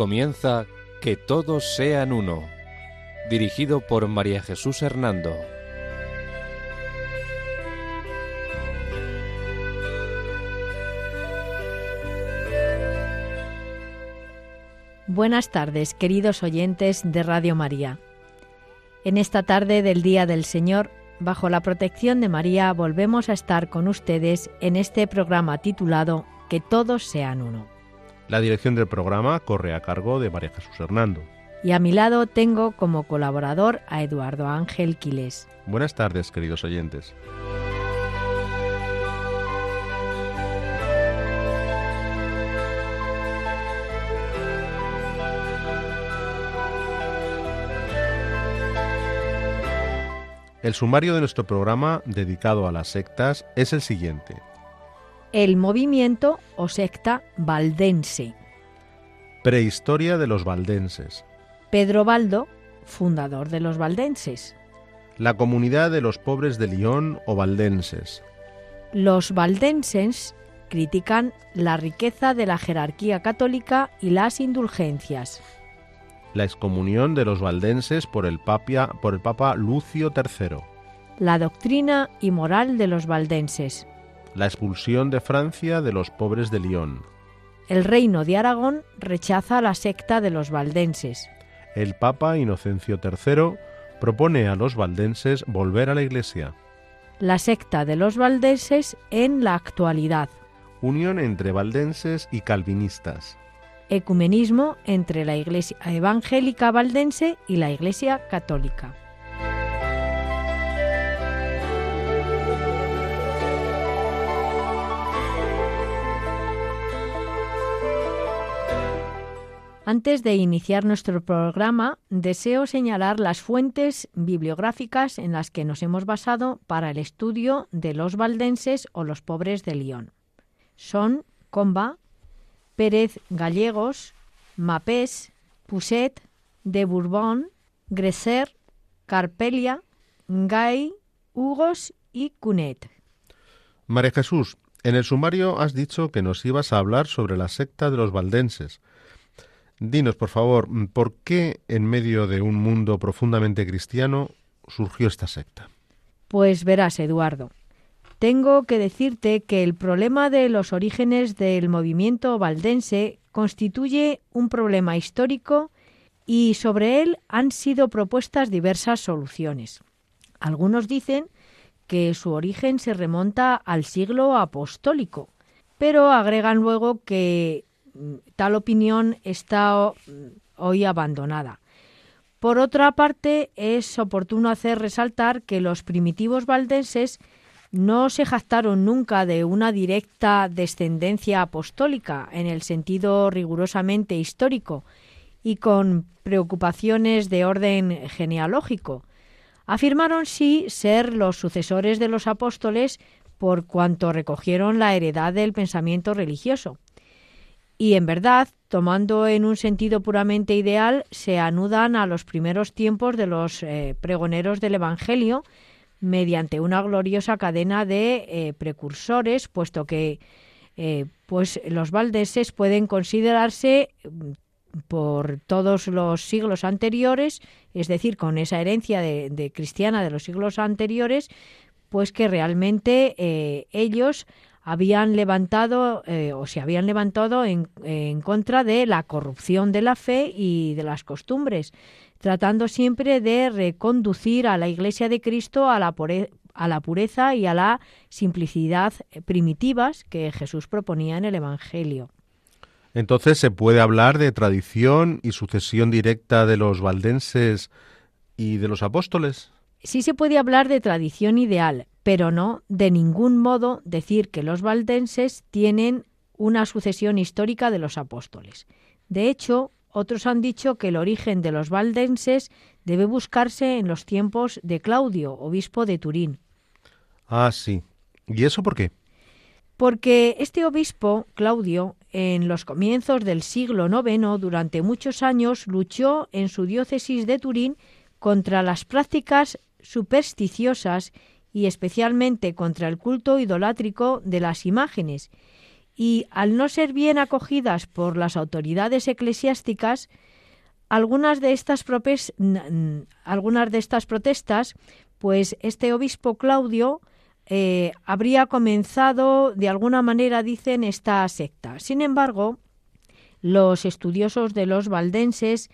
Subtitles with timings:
[0.00, 0.64] Comienza
[1.02, 2.48] Que todos sean uno,
[3.28, 5.36] dirigido por María Jesús Hernando.
[15.06, 17.98] Buenas tardes, queridos oyentes de Radio María.
[19.04, 20.88] En esta tarde del Día del Señor,
[21.18, 26.60] bajo la protección de María, volvemos a estar con ustedes en este programa titulado Que
[26.60, 27.69] todos sean uno.
[28.30, 31.20] La dirección del programa corre a cargo de María Jesús Hernando.
[31.64, 35.48] Y a mi lado tengo como colaborador a Eduardo Ángel Quiles.
[35.66, 37.12] Buenas tardes, queridos oyentes.
[50.62, 54.36] El sumario de nuestro programa dedicado a las sectas es el siguiente.
[55.32, 58.34] El movimiento o secta valdense.
[59.44, 61.24] Prehistoria de los valdenses.
[61.70, 62.48] Pedro Baldo,
[62.84, 64.56] fundador de los valdenses.
[65.18, 68.24] La comunidad de los pobres de Lyon o valdenses.
[68.92, 70.34] Los valdenses
[70.68, 75.40] critican la riqueza de la jerarquía católica y las indulgencias.
[76.34, 80.56] La excomunión de los valdenses por el, papia, por el Papa Lucio III.
[81.20, 83.86] La doctrina y moral de los valdenses.
[84.34, 87.02] La expulsión de Francia de los pobres de Lyon.
[87.68, 91.28] El reino de Aragón rechaza la secta de los valdenses.
[91.74, 93.56] El Papa Inocencio III
[94.00, 96.54] propone a los valdenses volver a la Iglesia.
[97.18, 100.30] La secta de los valdenses en la actualidad.
[100.80, 103.36] Unión entre valdenses y calvinistas.
[103.88, 108.94] Ecumenismo entre la Iglesia evangélica valdense y la Iglesia católica.
[119.90, 126.04] Antes de iniciar nuestro programa, deseo señalar las fuentes bibliográficas en las que nos hemos
[126.04, 130.12] basado para el estudio de los valdenses o los pobres de Lyon.
[130.76, 131.96] Son Comba,
[132.76, 134.14] Pérez Gallegos,
[134.56, 135.32] Mapés,
[135.66, 136.22] Pousset,
[136.62, 137.48] de Bourbon,
[137.88, 138.54] Gresser,
[139.06, 139.82] Carpelia,
[140.28, 140.94] Gay,
[141.34, 142.88] Hugos y Cunet.
[143.88, 147.90] María Jesús, en el sumario has dicho que nos ibas a hablar sobre la secta
[147.90, 148.80] de los valdenses.
[149.80, 154.30] Dinos, por favor, ¿por qué en medio de un mundo profundamente cristiano
[154.68, 155.70] surgió esta secta?
[156.28, 157.50] Pues verás, Eduardo,
[158.18, 164.98] tengo que decirte que el problema de los orígenes del movimiento valdense constituye un problema
[164.98, 165.70] histórico
[166.26, 169.80] y sobre él han sido propuestas diversas soluciones.
[170.40, 171.24] Algunos dicen
[171.86, 175.30] que su origen se remonta al siglo apostólico,
[175.78, 177.64] pero agregan luego que
[178.36, 179.92] tal opinión está
[180.56, 181.60] hoy abandonada.
[182.38, 187.18] Por otra parte, es oportuno hacer resaltar que los primitivos valdenses
[187.70, 194.84] no se jactaron nunca de una directa descendencia apostólica en el sentido rigurosamente histórico
[195.42, 199.04] y con preocupaciones de orden genealógico.
[199.66, 202.98] Afirmaron sí ser los sucesores de los apóstoles
[203.38, 206.78] por cuanto recogieron la heredad del pensamiento religioso
[207.80, 213.16] y en verdad, tomando en un sentido puramente ideal, se anudan a los primeros tiempos
[213.16, 215.44] de los eh, pregoneros del Evangelio
[215.98, 220.20] mediante una gloriosa cadena de eh, precursores, puesto que
[220.76, 224.32] eh, pues los valdeses pueden considerarse mm,
[224.86, 227.40] por todos los siglos anteriores,
[227.72, 231.30] es decir, con esa herencia de, de cristiana de los siglos anteriores,
[231.88, 234.26] pues que realmente ellos
[234.62, 239.96] habían levantado eh, o se habían levantado en, en, contra de la corrupción de la
[239.96, 241.72] fe y de las costumbres,
[242.18, 245.94] tratando siempre de reconducir a la Iglesia de Cristo a la,
[246.54, 248.92] a la pureza y a la simplicidad
[249.24, 252.10] primitivas que Jesús proponía en el Evangelio.
[252.92, 257.70] Entonces, ¿se puede hablar de tradición y sucesión directa de los valdenses
[258.36, 259.52] y de los apóstoles?
[259.82, 264.62] Sí se puede hablar de tradición ideal, pero no de ningún modo decir que los
[264.62, 266.04] valdenses tienen
[266.36, 268.66] una sucesión histórica de los apóstoles.
[269.08, 272.50] De hecho, otros han dicho que el origen de los valdenses
[272.84, 276.38] debe buscarse en los tiempos de Claudio, obispo de Turín.
[277.26, 277.82] Ah, sí.
[278.26, 278.92] ¿Y eso por qué?
[279.76, 286.48] Porque este obispo, Claudio, en los comienzos del siglo IX, durante muchos años, luchó en
[286.48, 287.76] su diócesis de Turín
[288.18, 291.12] contra las prácticas supersticiosas
[291.52, 295.30] y especialmente contra el culto idolátrico de las imágenes,
[295.94, 300.08] y al no ser bien acogidas por las autoridades eclesiásticas,
[300.88, 301.84] algunas de estas,
[303.24, 304.74] algunas de estas protestas,
[305.18, 307.00] pues este obispo Claudio
[307.46, 311.78] eh, habría comenzado de alguna manera, dicen, esta secta.
[311.78, 312.58] Sin embargo,
[313.42, 315.68] los estudiosos de los valdenses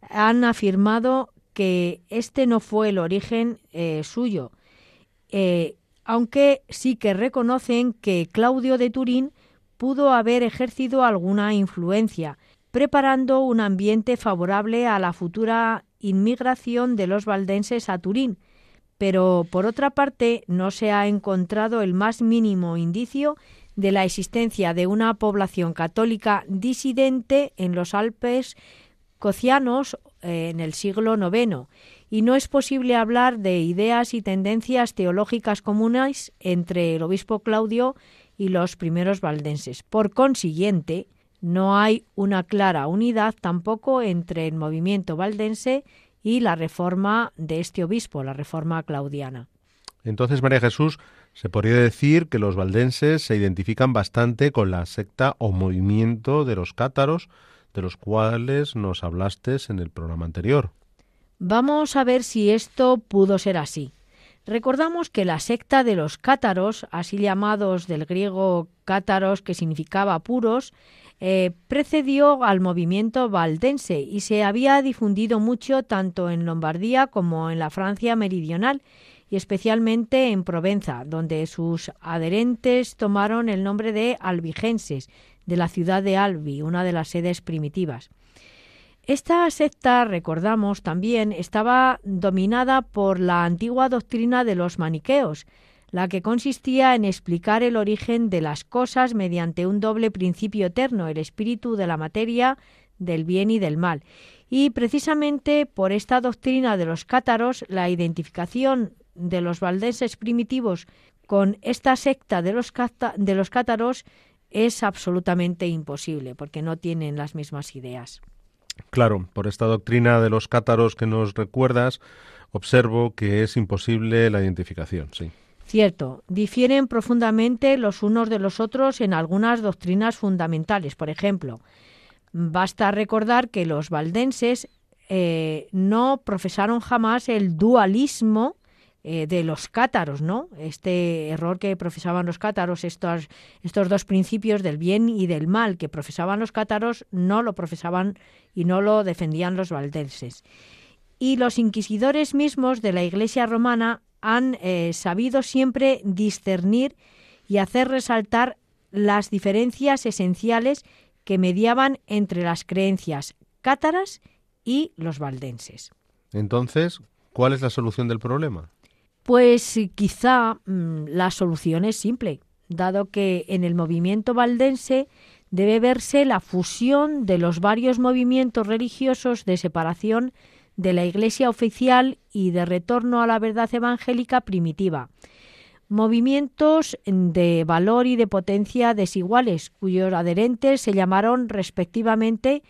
[0.00, 4.52] han afirmado que este no fue el origen eh, suyo,
[5.30, 9.32] eh, aunque sí que reconocen que Claudio de Turín
[9.76, 12.38] pudo haber ejercido alguna influencia,
[12.70, 18.38] preparando un ambiente favorable a la futura inmigración de los valdenses a Turín,
[18.98, 23.36] pero por otra parte no se ha encontrado el más mínimo indicio
[23.76, 28.56] de la existencia de una población católica disidente en los Alpes
[29.18, 31.68] cocianos en el siglo IX,
[32.10, 37.96] y no es posible hablar de ideas y tendencias teológicas comunes entre el obispo Claudio
[38.36, 39.82] y los primeros valdenses.
[39.82, 41.08] Por consiguiente,
[41.40, 45.84] no hay una clara unidad tampoco entre el movimiento valdense
[46.22, 49.48] y la reforma de este obispo, la reforma claudiana.
[50.04, 50.98] Entonces, María Jesús,
[51.32, 56.56] se podría decir que los valdenses se identifican bastante con la secta o movimiento de
[56.56, 57.28] los cátaros,
[57.74, 60.70] de los cuales nos hablaste en el programa anterior.
[61.38, 63.92] Vamos a ver si esto pudo ser así.
[64.46, 70.72] Recordamos que la secta de los cátaros, así llamados del griego cátaros, que significaba puros,
[71.20, 77.60] eh, precedió al movimiento valdense y se había difundido mucho tanto en Lombardía como en
[77.60, 78.82] la Francia meridional
[79.32, 85.08] y especialmente en Provenza, donde sus adherentes tomaron el nombre de albigenses,
[85.46, 88.10] de la ciudad de Albi, una de las sedes primitivas.
[89.06, 95.46] Esta secta, recordamos también, estaba dominada por la antigua doctrina de los maniqueos,
[95.90, 101.08] la que consistía en explicar el origen de las cosas mediante un doble principio eterno,
[101.08, 102.58] el espíritu de la materia,
[102.98, 104.02] del bien y del mal.
[104.50, 110.86] Y precisamente por esta doctrina de los cátaros, la identificación de los valdenses primitivos
[111.26, 112.72] con esta secta de los,
[113.16, 114.04] de los cátaros
[114.50, 118.20] es absolutamente imposible, porque no tienen las mismas ideas.
[118.90, 122.00] Claro, por esta doctrina de los cátaros que nos recuerdas,
[122.50, 125.30] observo que es imposible la identificación, sí.
[125.64, 130.96] Cierto, difieren profundamente los unos de los otros en algunas doctrinas fundamentales.
[130.96, 131.60] Por ejemplo,
[132.32, 134.68] basta recordar que los valdenses
[135.08, 138.56] eh, no profesaron jamás el dualismo
[139.04, 140.48] eh, de los cátaros, ¿no?
[140.58, 143.28] Este error que profesaban los cátaros, estos,
[143.62, 148.16] estos dos principios del bien y del mal que profesaban los cátaros, no lo profesaban
[148.54, 150.44] y no lo defendían los valdenses.
[151.18, 156.94] Y los inquisidores mismos de la Iglesia romana han eh, sabido siempre discernir
[157.48, 158.56] y hacer resaltar
[158.92, 160.84] las diferencias esenciales
[161.24, 164.20] que mediaban entre las creencias cátaras
[164.64, 165.90] y los valdenses.
[166.32, 167.00] Entonces,
[167.32, 168.70] ¿cuál es la solución del problema?
[169.22, 175.08] Pues quizá mm, la solución es simple, dado que en el movimiento valdense
[175.50, 180.32] debe verse la fusión de los varios movimientos religiosos de separación
[180.76, 185.10] de la Iglesia oficial y de retorno a la verdad evangélica primitiva.
[185.88, 192.62] Movimientos de valor y de potencia desiguales, cuyos adherentes se llamaron respectivamente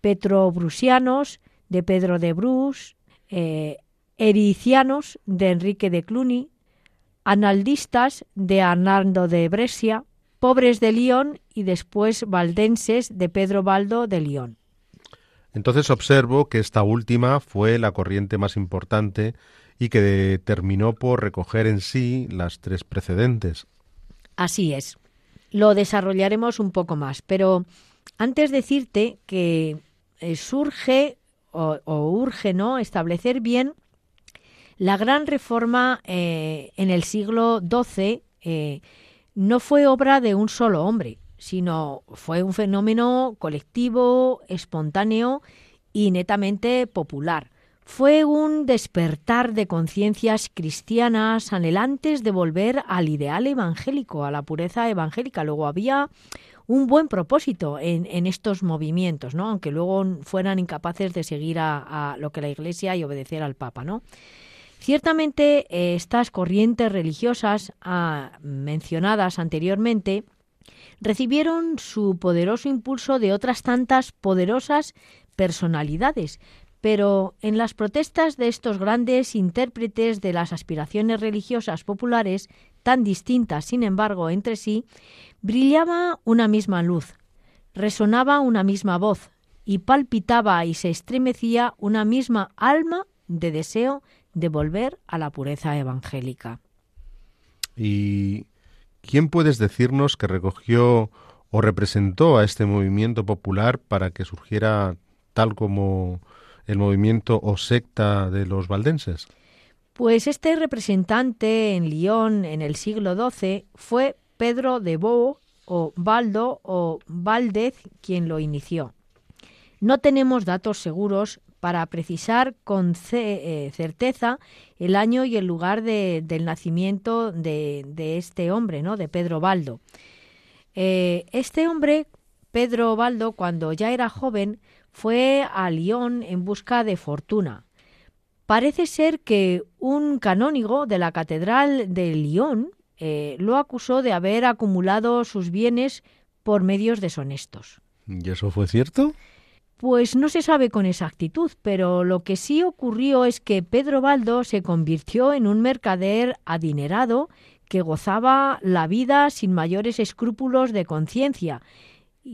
[0.00, 2.96] petrobrusianos de Pedro de Brus,
[3.30, 3.76] eh,
[4.18, 6.50] ericianos de Enrique de Cluny,
[7.24, 10.04] analdistas de Arnaldo de Brescia,
[10.38, 14.56] pobres de León y después valdenses de Pedro Baldo de León.
[15.52, 19.34] Entonces observo que esta última fue la corriente más importante
[19.78, 23.66] y que terminó por recoger en sí las tres precedentes.
[24.36, 24.98] Así es.
[25.50, 27.64] Lo desarrollaremos un poco más, pero
[28.18, 29.78] antes decirte que
[30.20, 31.18] eh, surge
[31.52, 33.74] o, urge no establecer bien
[34.76, 38.80] la gran reforma eh, en el siglo XII eh,
[39.34, 45.42] no fue obra de un solo hombre, sino fue un fenómeno colectivo, espontáneo
[45.92, 47.50] y netamente popular.
[47.86, 54.88] Fue un despertar de conciencias cristianas anhelantes de volver al ideal evangélico, a la pureza
[54.88, 55.44] evangélica.
[55.44, 56.08] Luego había
[56.66, 59.50] un buen propósito en, estos movimientos, ¿no?
[59.50, 63.54] aunque luego fueran incapaces de seguir a, a, lo que la Iglesia y obedecer al
[63.54, 63.84] Papa.
[63.84, 64.02] ¿no?
[64.84, 70.24] Ciertamente eh, estas corrientes religiosas ah, mencionadas anteriormente
[71.00, 74.92] recibieron su poderoso impulso de otras tantas poderosas
[75.36, 76.38] personalidades,
[76.82, 82.50] pero en las protestas de estos grandes intérpretes de las aspiraciones religiosas populares
[82.82, 84.84] tan distintas, sin embargo, entre sí,
[85.40, 87.14] brillaba una misma luz,
[87.72, 89.30] resonaba una misma voz,
[89.64, 94.02] y palpitaba y se estremecía una misma alma de deseo
[94.34, 96.60] de volver a la pureza evangélica.
[97.76, 98.46] ¿Y
[99.00, 101.10] quién puedes decirnos que recogió
[101.50, 104.96] o representó a este movimiento popular para que surgiera
[105.32, 106.20] tal como
[106.66, 109.26] el movimiento o secta de los valdenses?
[109.92, 116.60] Pues este representante en Lyon en el siglo XII fue Pedro de Bo o Baldo
[116.64, 118.92] o Valdez quien lo inició.
[119.80, 124.38] No tenemos datos seguros para precisar con eh, certeza
[124.78, 128.98] el año y el lugar del nacimiento de, este hombre, ¿no?
[128.98, 129.80] de Pedro Baldo.
[130.74, 132.06] Eh, este hombre,
[132.50, 134.60] Pedro Baldo, cuando ya era joven,
[134.92, 137.64] fue a Lyon en busca de fortuna.
[138.44, 144.44] Parece ser que un canónigo de la Catedral de Lyon eh, lo acusó de haber
[144.44, 146.04] acumulado sus bienes
[146.42, 147.80] por medios deshonestos.
[148.06, 149.14] ¿Y eso fue cierto?
[149.76, 154.44] Pues no se sabe con exactitud, pero lo que sí ocurrió es que Pedro Baldo
[154.44, 157.28] se convirtió en un mercader adinerado
[157.68, 161.60] que gozaba la vida sin mayores escrúpulos de conciencia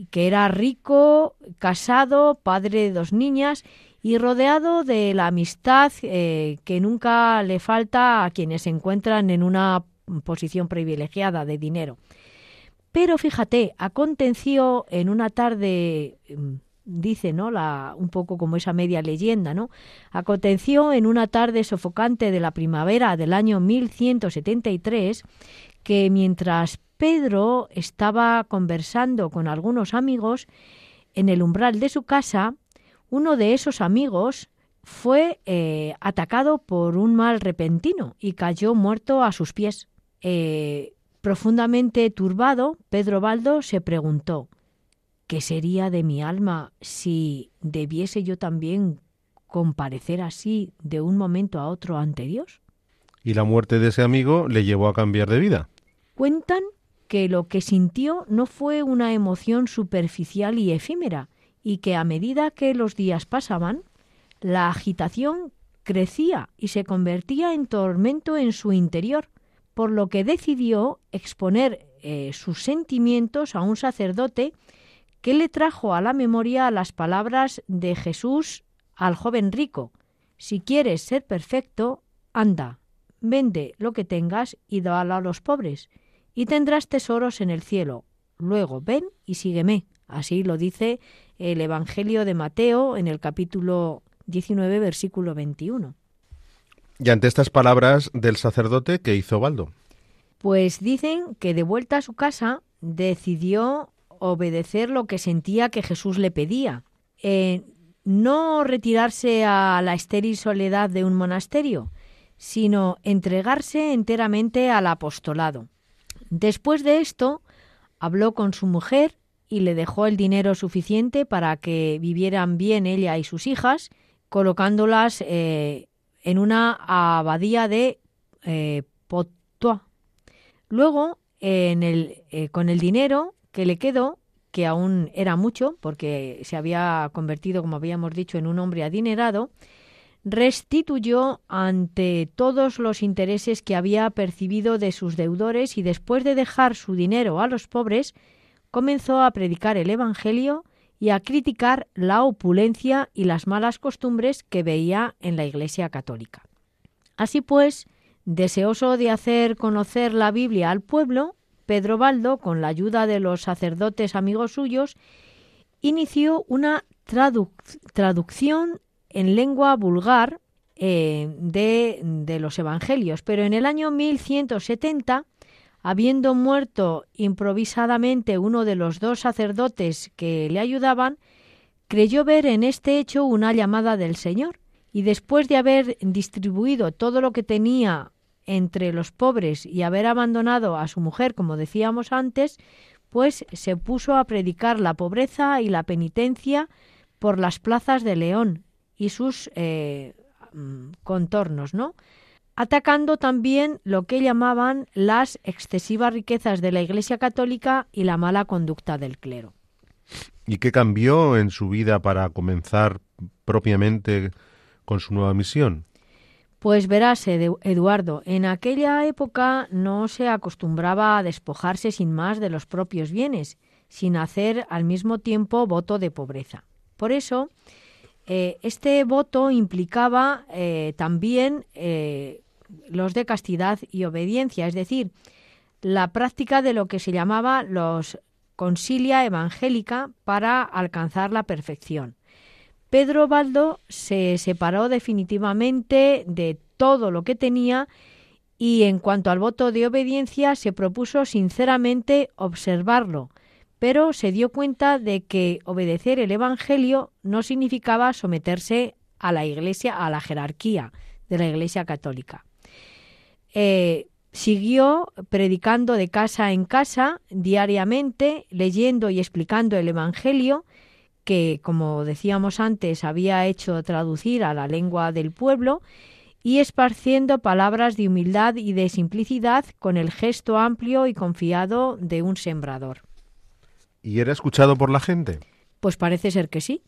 [0.09, 3.63] que era rico, casado, padre de dos niñas
[4.01, 9.43] y rodeado de la amistad eh, que nunca le falta a quienes se encuentran en
[9.43, 9.83] una
[10.23, 11.97] posición privilegiada de dinero.
[12.91, 16.55] Pero fíjate, aconteció en una tarde, mm,
[16.91, 17.51] dice, ¿no?
[17.51, 19.69] La, un poco como esa media leyenda, ¿no?
[20.11, 25.23] Aconteció en una tarde sofocante de la primavera del año 1173
[25.83, 30.47] que mientras Pedro estaba conversando con algunos amigos
[31.13, 32.55] en el umbral de su casa.
[33.09, 34.49] Uno de esos amigos
[34.83, 39.87] fue eh, atacado por un mal repentino y cayó muerto a sus pies.
[40.21, 44.49] Eh, profundamente turbado, Pedro Baldo se preguntó
[45.31, 48.99] ¿Qué sería de mi alma si debiese yo también
[49.47, 52.59] comparecer así de un momento a otro ante Dios?
[53.23, 55.69] Y la muerte de ese amigo le llevó a cambiar de vida.
[56.15, 56.63] Cuentan
[57.07, 61.29] que lo que sintió no fue una emoción superficial y efímera,
[61.63, 63.83] y que a medida que los días pasaban,
[64.41, 69.29] la agitación crecía y se convertía en tormento en su interior,
[69.75, 74.51] por lo que decidió exponer eh, sus sentimientos a un sacerdote
[75.21, 78.63] que le trajo a la memoria las palabras de Jesús
[78.95, 79.91] al joven rico.
[80.37, 82.79] Si quieres ser perfecto, anda,
[83.19, 85.89] vende lo que tengas y dalo a los pobres,
[86.33, 88.05] y tendrás tesoros en el cielo.
[88.37, 89.85] Luego ven y sígueme.
[90.07, 90.99] Así lo dice
[91.37, 95.93] el Evangelio de Mateo en el capítulo 19, versículo 21.
[96.99, 99.71] Y ante estas palabras del sacerdote, ¿qué hizo Baldo?
[100.37, 103.89] Pues dicen que de vuelta a su casa decidió
[104.21, 106.83] obedecer lo que sentía que Jesús le pedía.
[107.21, 107.63] Eh,
[108.03, 111.91] no retirarse a la estéril soledad de un monasterio,
[112.37, 115.67] sino entregarse enteramente al apostolado.
[116.29, 117.41] Después de esto,
[117.99, 123.17] habló con su mujer y le dejó el dinero suficiente para que vivieran bien ella
[123.17, 123.89] y sus hijas,
[124.29, 125.87] colocándolas eh,
[126.23, 127.99] en una abadía de
[128.43, 129.81] eh, Potois.
[130.69, 134.19] Luego, eh, con el dinero que le quedó,
[134.51, 139.49] que aún era mucho, porque se había convertido, como habíamos dicho, en un hombre adinerado,
[140.23, 146.75] restituyó ante todos los intereses que había percibido de sus deudores y después de dejar
[146.75, 148.13] su dinero a los pobres,
[148.69, 150.63] comenzó a predicar el Evangelio
[150.99, 156.43] y a criticar la opulencia y las malas costumbres que veía en la Iglesia católica.
[157.17, 157.87] Así pues,
[158.25, 161.35] deseoso de hacer conocer la Biblia al pueblo,
[161.71, 164.97] Pedro Baldo, con la ayuda de los sacerdotes amigos suyos,
[165.79, 166.83] inició una
[167.93, 170.41] traducción en lengua vulgar
[170.75, 175.23] eh, de, los Evangelios, pero en el año 1170,
[175.81, 181.19] habiendo muerto improvisadamente uno de los dos sacerdotes que le ayudaban,
[181.87, 184.59] creyó ver en este hecho una llamada del Señor,
[184.91, 188.11] y después de haber distribuido todo lo que tenía
[188.45, 192.57] entre los pobres y haber abandonado a su mujer, como decíamos antes,
[193.09, 196.69] pues se puso a predicar la pobreza y la penitencia
[197.19, 198.63] por las plazas de León,
[198.95, 200.13] y sus eh,
[200.53, 201.95] mm, contornos, ¿no?
[202.55, 208.45] atacando también lo que llamaban las excesivas riquezas de la Iglesia Católica y la mala
[208.45, 209.53] conducta del clero.
[210.45, 212.99] ¿Y qué cambió en su vida para comenzar
[213.45, 214.31] propiamente
[214.85, 215.85] con su nueva misión?
[216.61, 222.67] Pues verás, Eduardo, en aquella época no se acostumbraba a despojarse sin más de los
[222.67, 223.57] propios bienes,
[223.89, 226.63] sin hacer al mismo tiempo voto de pobreza.
[226.97, 227.49] Por eso,
[228.27, 232.43] eh, este voto implicaba eh, también eh,
[232.87, 235.09] los de castidad y obediencia, es decir,
[235.81, 238.19] la práctica de lo que se llamaba los
[238.55, 242.13] consilia evangélica para alcanzar la perfección.
[242.91, 247.87] Pedro Baldo se separó definitivamente de todo lo que tenía
[248.57, 253.29] y en cuanto al voto de obediencia se propuso sinceramente observarlo,
[253.79, 259.95] pero se dio cuenta de que obedecer el Evangelio no significaba someterse a la Iglesia,
[259.95, 260.91] a la jerarquía
[261.29, 262.45] de la Iglesia católica.
[263.53, 270.65] Eh, siguió predicando de casa en casa diariamente, leyendo y explicando el Evangelio,
[271.31, 275.81] que, como decíamos antes, había hecho traducir a la lengua del pueblo,
[276.43, 282.21] y esparciendo palabras de humildad y de simplicidad con el gesto amplio y confiado de
[282.21, 283.03] un sembrador.
[284.03, 285.39] ¿Y era escuchado por la gente?
[285.79, 286.81] Pues parece ser que sí.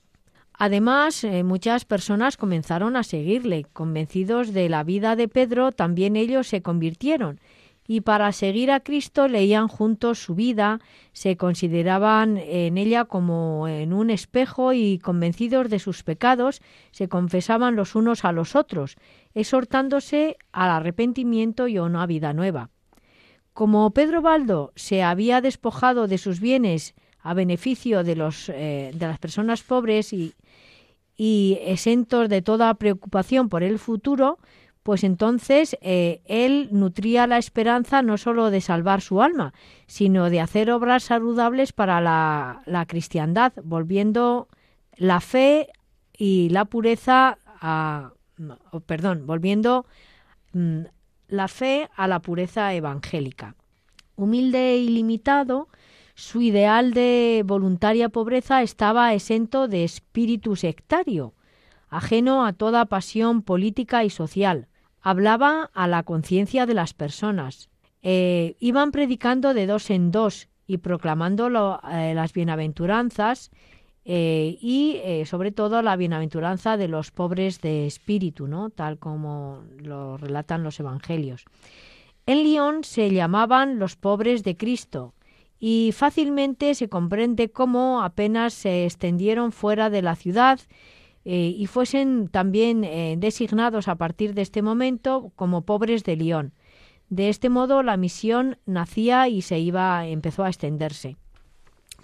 [0.52, 6.48] Además, eh, muchas personas comenzaron a seguirle, convencidos de la vida de Pedro, también ellos
[6.48, 7.40] se convirtieron
[7.88, 10.80] y para seguir a Cristo leían juntos su vida,
[11.12, 16.62] se consideraban en ella como en un espejo y convencidos de sus pecados,
[16.92, 18.96] se confesaban los unos a los otros,
[19.34, 22.70] exhortándose al arrepentimiento y a una vida nueva.
[23.54, 29.08] Como Pedro Baldo se había despojado de sus bienes a beneficio de, los, eh, de
[29.08, 30.34] las personas pobres y,
[31.16, 34.40] y exentos de toda preocupación por el futuro,
[34.84, 39.54] pues entonces eh, él nutría la esperanza no sólo de salvar su alma,
[39.88, 44.50] sino de hacer obras saludables para la, la cristiandad, volviendo
[44.98, 45.70] la fe
[46.18, 48.12] y la pureza a,
[48.86, 49.86] perdón, volviendo
[50.52, 50.82] mm,
[51.30, 53.56] la fe a la pureza evangélica.
[54.18, 55.70] Humilde y limitado,
[56.14, 61.34] su ideal de voluntaria pobreza estaba exento de espíritu sectario,
[61.90, 64.68] ajeno a toda pasión política y social
[65.04, 67.70] hablaba a la conciencia de las personas.
[68.02, 71.48] Eh, iban predicando de dos en dos y proclamando
[71.92, 73.52] eh, las bienaventuranzas
[74.06, 78.70] eh, y sobre todo la bienaventuranza de los pobres de espíritu, ¿no?
[78.70, 81.46] tal como lo relatan los evangelios.
[82.26, 85.14] En Lyon se llamaban los pobres de Cristo
[85.60, 90.60] y fácilmente se comprende cómo apenas se extendieron fuera de la ciudad
[91.26, 96.54] eh, y fuesen también eh, designados a partir de este momento como pobres de León.
[97.10, 101.18] De este modo la misión nacía y se iba empezó a extenderse.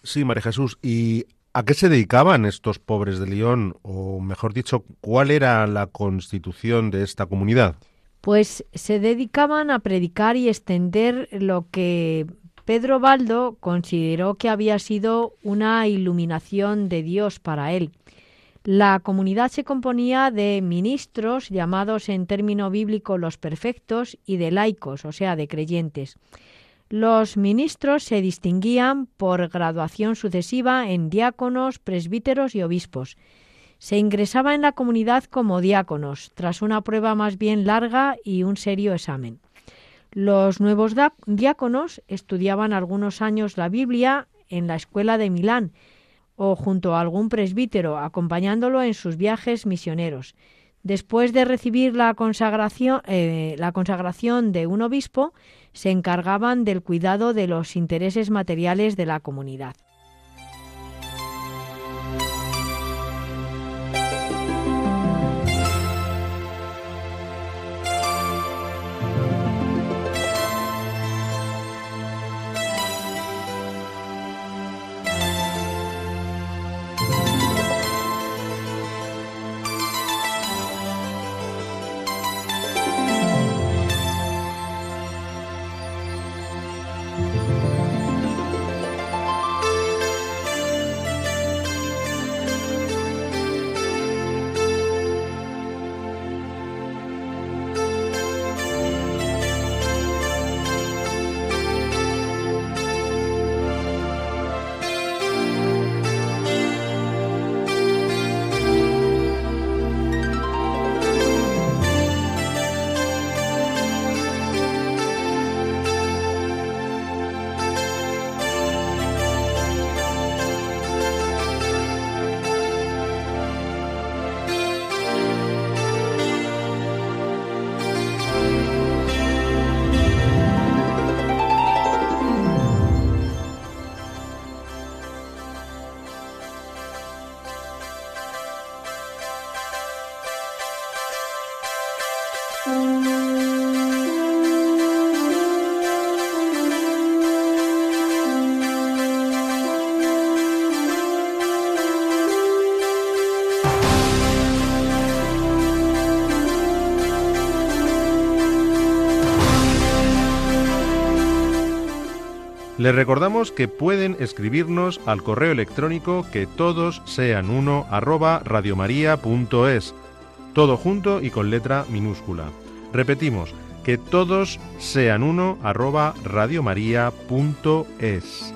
[0.03, 4.85] Sí, María Jesús, ¿y a qué se dedicaban estos pobres de León o mejor dicho,
[5.01, 7.75] cuál era la constitución de esta comunidad?
[8.21, 12.27] Pues se dedicaban a predicar y extender lo que
[12.65, 17.91] Pedro Baldo consideró que había sido una iluminación de Dios para él.
[18.63, 25.05] La comunidad se componía de ministros, llamados en término bíblico los perfectos, y de laicos,
[25.05, 26.17] o sea, de creyentes.
[26.89, 33.15] Los ministros se distinguían por graduación sucesiva en diáconos, presbíteros y obispos.
[33.77, 38.57] Se ingresaba en la comunidad como diáconos, tras una prueba más bien larga y un
[38.57, 39.39] serio examen.
[40.11, 40.95] Los nuevos
[41.27, 45.71] diáconos estudiaban algunos años la Biblia en la escuela de Milán
[46.41, 50.35] o junto a algún presbítero, acompañándolo en sus viajes misioneros.
[50.83, 55.33] Después de recibir la consagración, eh, la consagración de un obispo,
[55.73, 59.75] se encargaban del cuidado de los intereses materiales de la comunidad.
[162.79, 169.93] Les recordamos que pueden escribirnos al correo electrónico que todos sean uno arroba radiomaria.es,
[170.53, 172.45] todo junto y con letra minúscula.
[172.93, 178.53] Repetimos, que todos sean uno arroba radiomaria.es.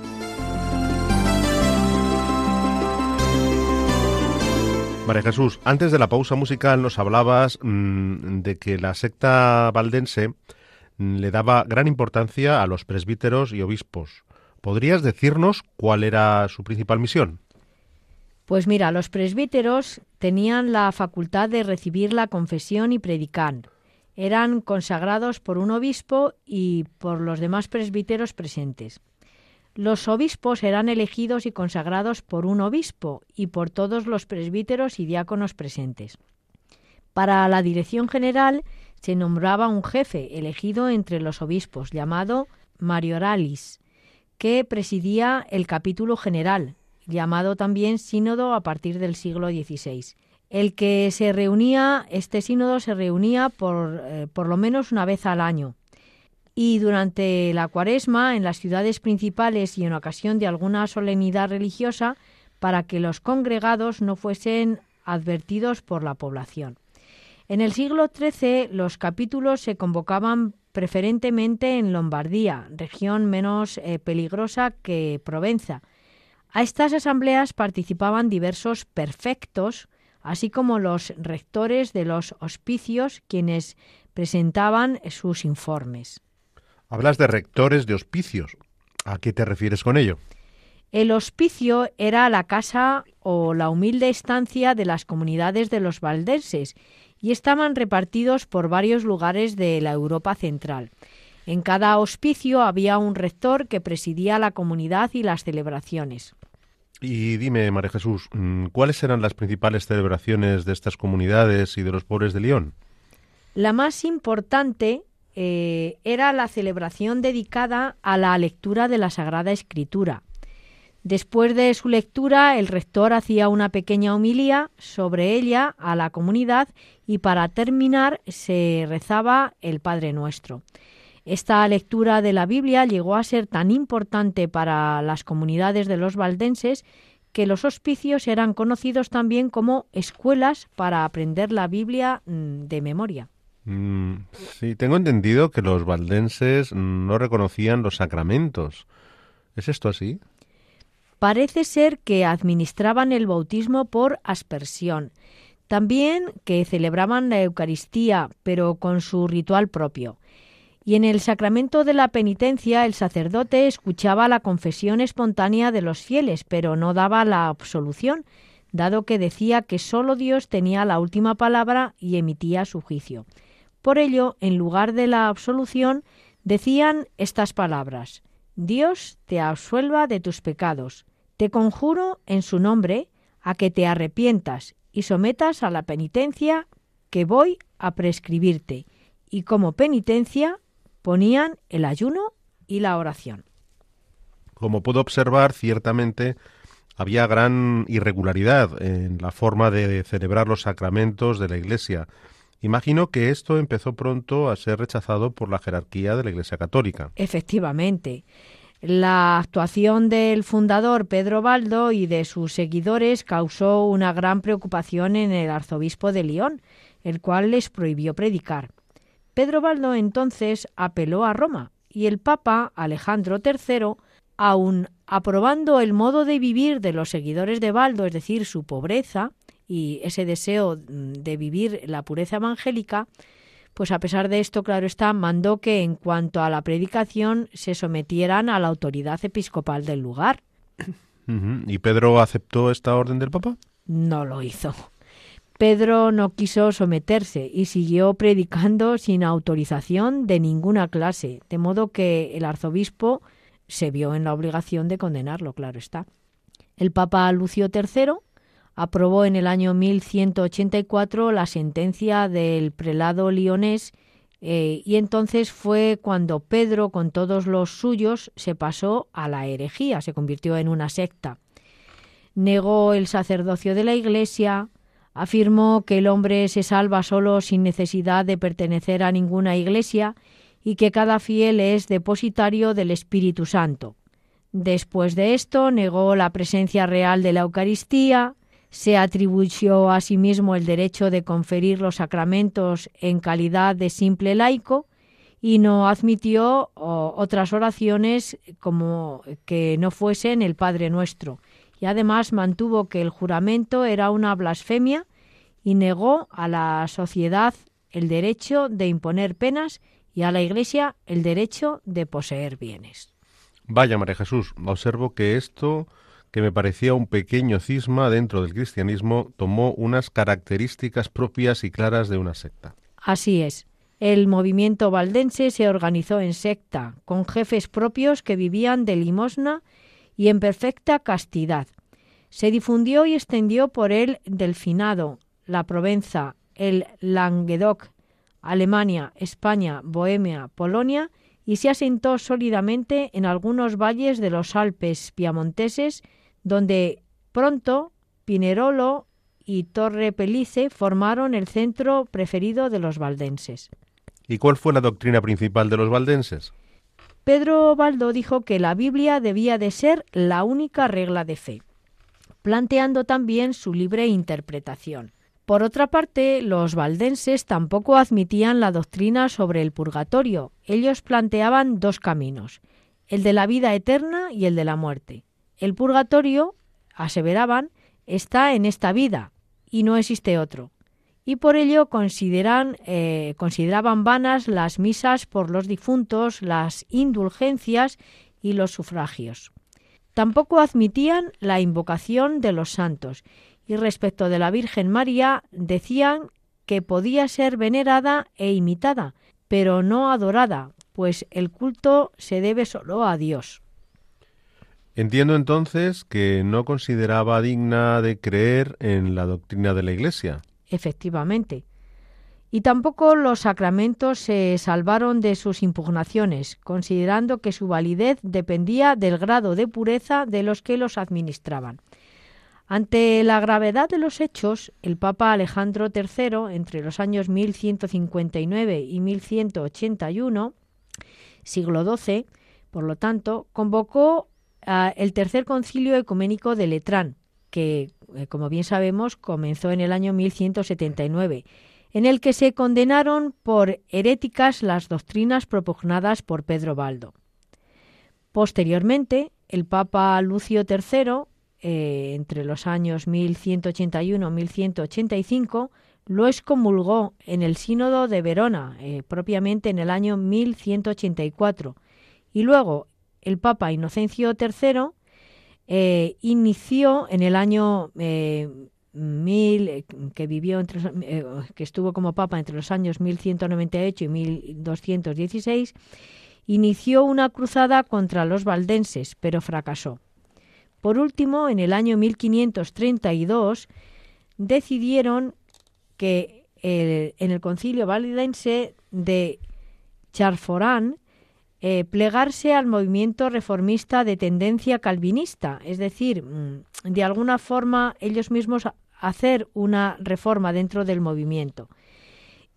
[5.22, 10.34] Jesús, antes de la pausa musical nos hablabas mm, de que la secta valdense
[11.22, 14.24] le daba gran importancia a los presbíteros y obispos.
[14.62, 17.39] ¿Podrías decirnos cuál era su principal misión?
[18.46, 23.70] Pues mira, los presbíteros tenían la facultad de recibir la confesión y predicar.
[24.16, 29.02] Eran consagrados por un obispo y por los demás presbíteros presentes.
[29.76, 35.06] Los obispos eran elegidos y consagrados por un obispo y por todos los presbíteros y
[35.06, 36.18] diáconos presentes.
[37.13, 38.63] Para la dirección general
[39.04, 42.48] se nombraba un jefe elegido entre los obispos llamado
[42.80, 43.82] Marioralis,
[44.38, 50.16] que presidía el capítulo general, llamado también sínodo a partir del siglo XVI.
[50.50, 55.26] El que se reunía, este sínodo se reunía por, eh, por lo menos una vez
[55.26, 55.76] al año.
[56.56, 62.16] Y durante la cuaresma, en las ciudades principales y en ocasión de alguna solemnidad religiosa,
[62.60, 66.78] para que los congregados no fuesen advertidos por la población.
[67.48, 74.72] En el siglo XIII los capítulos se convocaban preferentemente en Lombardía, región menos eh, peligrosa
[74.72, 75.82] que Provenza.
[76.50, 79.90] A estas asambleas participaban diversos perfectos,
[80.22, 83.76] así como los rectores de los hospicios, quienes
[84.14, 86.22] presentaban sus informes.
[86.90, 88.56] Hablas de rectores de hospicios.
[89.06, 90.18] ¿A qué te refieres con ello?
[90.92, 96.76] El hospicio era la casa o la humilde estancia de las comunidades de los valdenses
[97.24, 100.92] y estaban repartidos por varios lugares de la Europa central.
[101.46, 106.36] En cada hospicio había un rector que presidía la comunidad y las celebraciones.
[107.00, 111.94] Y dime, María Jesús, mm, ¿cuáles eran las principales celebraciones de estas comunidades y de
[111.94, 112.74] los pobres de León?
[113.56, 120.24] La más importante eh, era la celebración dedicada a la lectura de la Sagrada Escritura,
[121.04, 126.70] Después de su lectura, el rector hacía una pequeña homilía sobre ella a la comunidad
[127.06, 130.62] y para terminar se rezaba el Padre Nuestro.
[131.26, 136.16] Esta lectura de la Biblia llegó a ser tan importante para las comunidades de los
[136.16, 136.86] valdenses
[137.34, 143.30] que los hospicios eran conocidos también como escuelas para aprender la Biblia mm, de memoria.
[143.66, 148.86] Mm, sí, tengo entendido que los valdenses no reconocían los sacramentos.
[149.56, 150.20] ¿Es esto así?
[151.24, 155.14] Parece ser que administraban el bautismo por aspersión,
[155.70, 160.18] también que celebraban la Eucaristía, pero con su ritual propio.
[160.84, 166.02] Y en el sacramento de la penitencia el sacerdote escuchaba la confesión espontánea de los
[166.02, 168.26] fieles, pero no daba la absolución,
[168.74, 173.26] dado que decía que sólo Dios tenía la última palabra y emitía su juicio.
[173.82, 176.04] Por ello, en lugar de la absolución,
[176.44, 178.24] decían estas palabras
[178.56, 181.06] Dios te absuelva de tus pecados,
[181.44, 183.10] te conjuro en su nombre
[183.42, 186.70] a que te arrepientas y sometas a la penitencia
[187.10, 188.86] que voy a prescribirte.
[189.30, 190.62] Y como penitencia
[191.02, 192.32] ponían el ayuno
[192.66, 193.44] y la oración.
[194.54, 196.38] Como puedo observar, ciertamente
[196.96, 202.08] había gran irregularidad en la forma de celebrar los sacramentos de la Iglesia.
[202.62, 207.12] Imagino que esto empezó pronto a ser rechazado por la jerarquía de la Iglesia Católica.
[207.18, 208.24] Efectivamente.
[208.86, 215.32] La actuación del fundador Pedro Baldo y de sus seguidores causó una gran preocupación en
[215.32, 216.62] el arzobispo de León,
[217.02, 218.72] el cual les prohibió predicar.
[219.34, 223.93] Pedro Baldo entonces apeló a Roma y el Papa Alejandro III,
[224.36, 229.32] aun aprobando el modo de vivir de los seguidores de Baldo, es decir, su pobreza
[229.65, 233.08] y ese deseo de vivir la pureza evangélica,
[233.74, 237.76] pues a pesar de esto, claro está, mandó que en cuanto a la predicación se
[237.76, 240.44] sometieran a la autoridad episcopal del lugar.
[241.68, 243.58] ¿Y Pedro aceptó esta orden del Papa?
[243.86, 244.76] No lo hizo.
[245.58, 252.36] Pedro no quiso someterse y siguió predicando sin autorización de ninguna clase, de modo que
[252.36, 253.22] el arzobispo
[253.68, 256.06] se vio en la obligación de condenarlo, claro está.
[256.76, 258.14] El Papa Lucio III
[258.76, 263.94] aprobó en el año 1184 la sentencia del prelado lionés
[264.42, 270.02] eh, y entonces fue cuando Pedro con todos los suyos se pasó a la herejía,
[270.02, 271.38] se convirtió en una secta.
[272.36, 274.68] Negó el sacerdocio de la Iglesia,
[275.14, 280.16] afirmó que el hombre se salva solo sin necesidad de pertenecer a ninguna iglesia
[280.64, 283.96] y que cada fiel es depositario del Espíritu Santo.
[284.52, 288.36] Después de esto negó la presencia real de la Eucaristía,
[288.74, 294.34] se atribuyó a sí mismo el derecho de conferir los sacramentos en calidad de simple
[294.34, 294.88] laico
[295.40, 301.40] y no admitió otras oraciones como que no fuesen el Padre Nuestro.
[301.80, 305.06] Y además mantuvo que el juramento era una blasfemia
[305.64, 307.54] y negó a la sociedad
[307.92, 309.82] el derecho de imponer penas
[310.16, 313.14] y a la Iglesia el derecho de poseer bienes.
[313.66, 315.86] Vaya, María Jesús, observo que esto
[316.34, 322.10] que me parecía un pequeño cisma dentro del cristianismo, tomó unas características propias y claras
[322.10, 322.74] de una secta.
[322.98, 323.67] Así es.
[324.00, 329.62] El movimiento valdense se organizó en secta, con jefes propios que vivían de limosna
[330.17, 331.67] y en perfecta castidad.
[332.30, 337.91] Se difundió y extendió por el Delfinado, la Provenza, el Languedoc,
[338.41, 341.12] Alemania, España, Bohemia, Polonia
[341.46, 346.02] y se asentó sólidamente en algunos valles de los Alpes piamonteses
[346.44, 347.02] donde
[347.32, 347.92] pronto
[348.26, 349.08] Pinerolo
[349.46, 353.70] y Torre Pelice formaron el centro preferido de los valdenses.
[354.28, 356.54] ¿Y cuál fue la doctrina principal de los valdenses?
[357.24, 361.62] Pedro Baldo dijo que la Biblia debía de ser la única regla de fe,
[362.42, 365.12] planteando también su libre interpretación.
[365.46, 370.54] Por otra parte, los valdenses tampoco admitían la doctrina sobre el purgatorio.
[370.64, 372.62] Ellos planteaban dos caminos,
[373.08, 375.26] el de la vida eterna y el de la muerte.
[375.63, 376.56] El purgatorio,
[376.93, 377.69] aseveraban,
[378.06, 379.32] está en esta vida
[379.71, 380.71] y no existe otro.
[381.23, 387.97] Y por ello consideran, eh, consideraban vanas las misas por los difuntos, las indulgencias
[388.41, 389.54] y los sufragios.
[390.13, 393.23] Tampoco admitían la invocación de los santos
[393.65, 396.23] y respecto de la Virgen María decían
[396.65, 399.15] que podía ser venerada e imitada,
[399.47, 403.62] pero no adorada, pues el culto se debe solo a Dios.
[404.96, 410.42] Entiendo entonces que no consideraba digna de creer en la doctrina de la Iglesia.
[410.70, 411.66] Efectivamente.
[412.52, 419.18] Y tampoco los sacramentos se salvaron de sus impugnaciones, considerando que su validez dependía del
[419.18, 421.82] grado de pureza de los que los administraban.
[422.68, 429.00] Ante la gravedad de los hechos, el Papa Alejandro III, entre los años 1159 y
[429.00, 430.54] 1181,
[431.44, 432.28] siglo XII,
[432.70, 434.30] por lo tanto, convocó
[434.95, 437.15] el tercer concilio ecuménico de Letrán,
[437.49, 441.45] que, eh, como bien sabemos, comenzó en el año 1179,
[441.91, 447.13] en el que se condenaron por heréticas las doctrinas propugnadas por Pedro Baldo.
[448.32, 451.28] Posteriormente, el Papa Lucio III,
[451.62, 455.69] eh, entre los años 1181 1185,
[456.08, 461.76] lo excomulgó en el Sínodo de Verona, eh, propiamente en el año 1184,
[462.34, 462.88] y luego
[463.26, 464.92] el Papa Inocencio III
[465.68, 468.50] eh, inició en el año eh,
[468.92, 475.74] mil, que vivió entre, eh, que estuvo como Papa entre los años 1198 y 1216,
[476.46, 480.00] inició una cruzada contra los valdenses, pero fracasó.
[480.82, 483.70] Por último, en el año 1532
[484.38, 485.34] decidieron
[485.96, 489.40] que en el concilio valdense de
[490.14, 490.98] Charforán
[491.65, 498.32] eh, plegarse al movimiento reformista de tendencia calvinista, es decir, mm, de alguna forma ellos
[498.32, 498.67] mismos
[498.99, 501.69] hacer una reforma dentro del movimiento.